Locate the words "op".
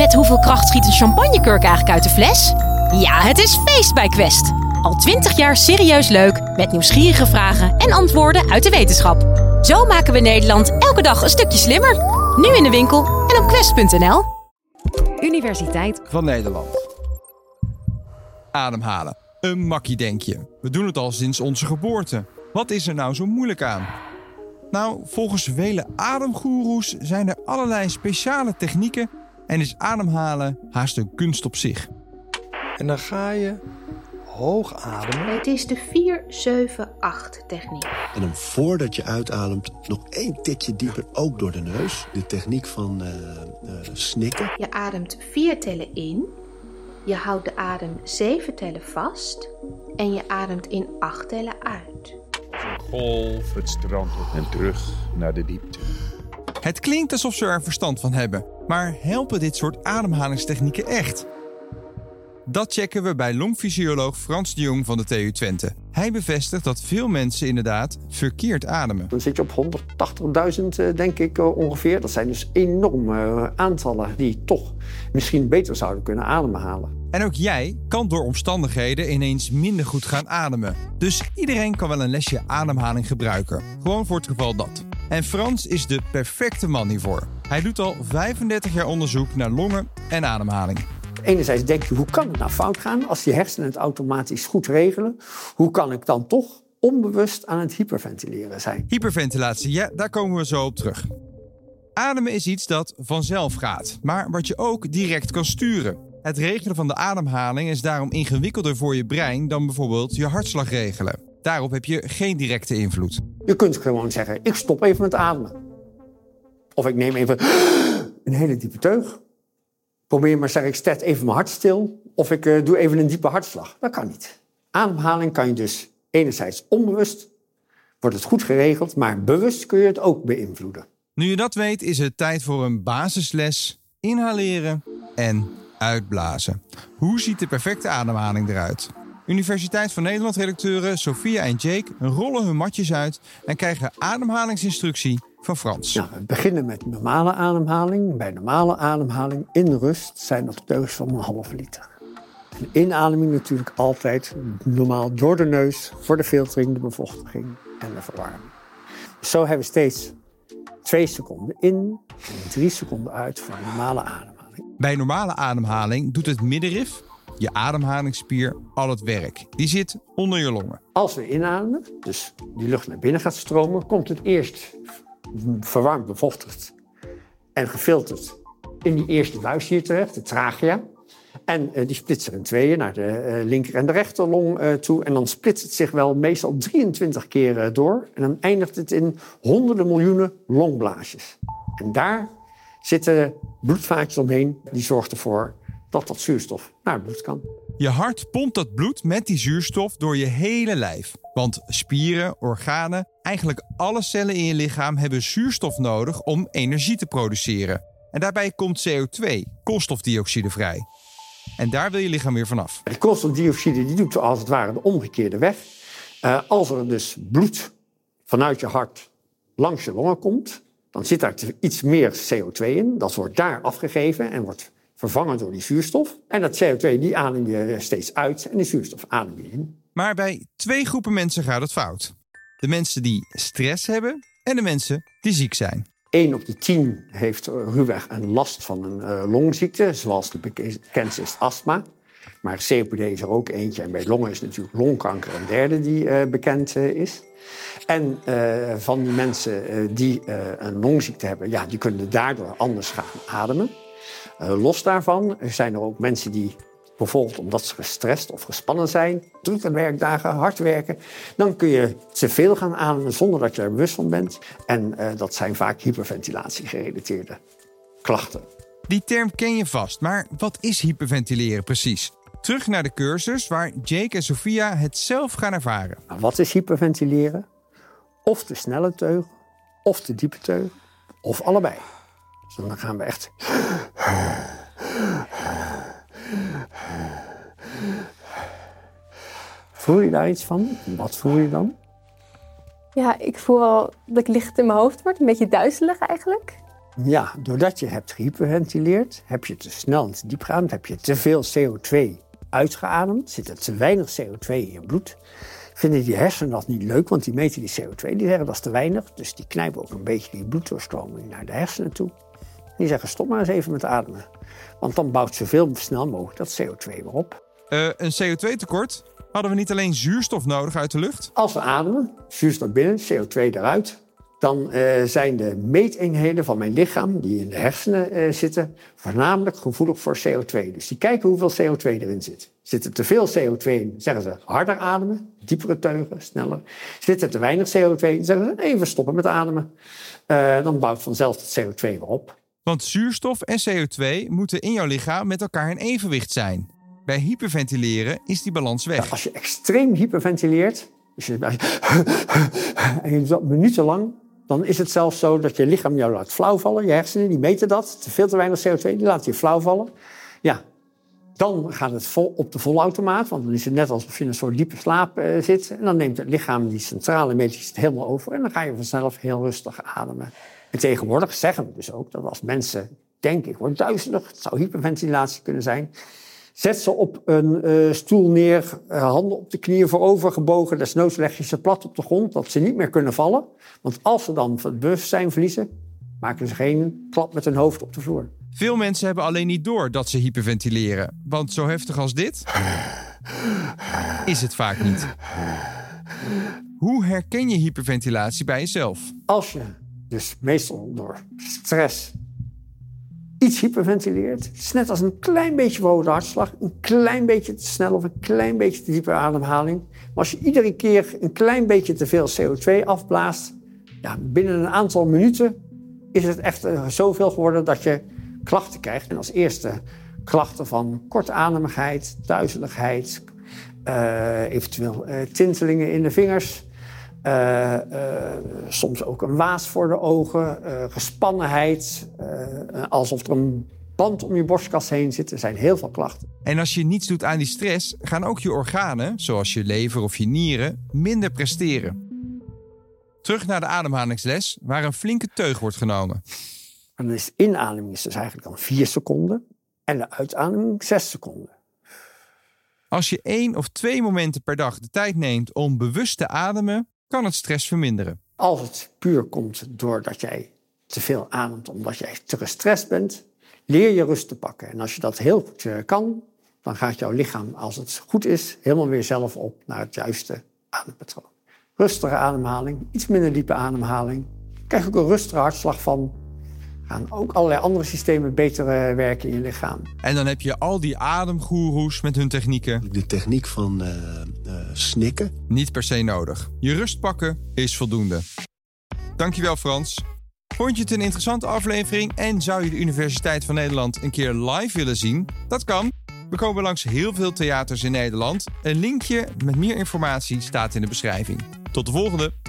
13.42-13.48, 31.44-31.56, 54.10-54.34, 69.42-69.80, 100.64-100.76, 236.34-236.44, 317.12-317.44, 342.02-342.38, 362.36-362.52, 376.90-377.22, 379.38-379.50, 381.84-381.96, 387.82-387.94, 469.36-469.62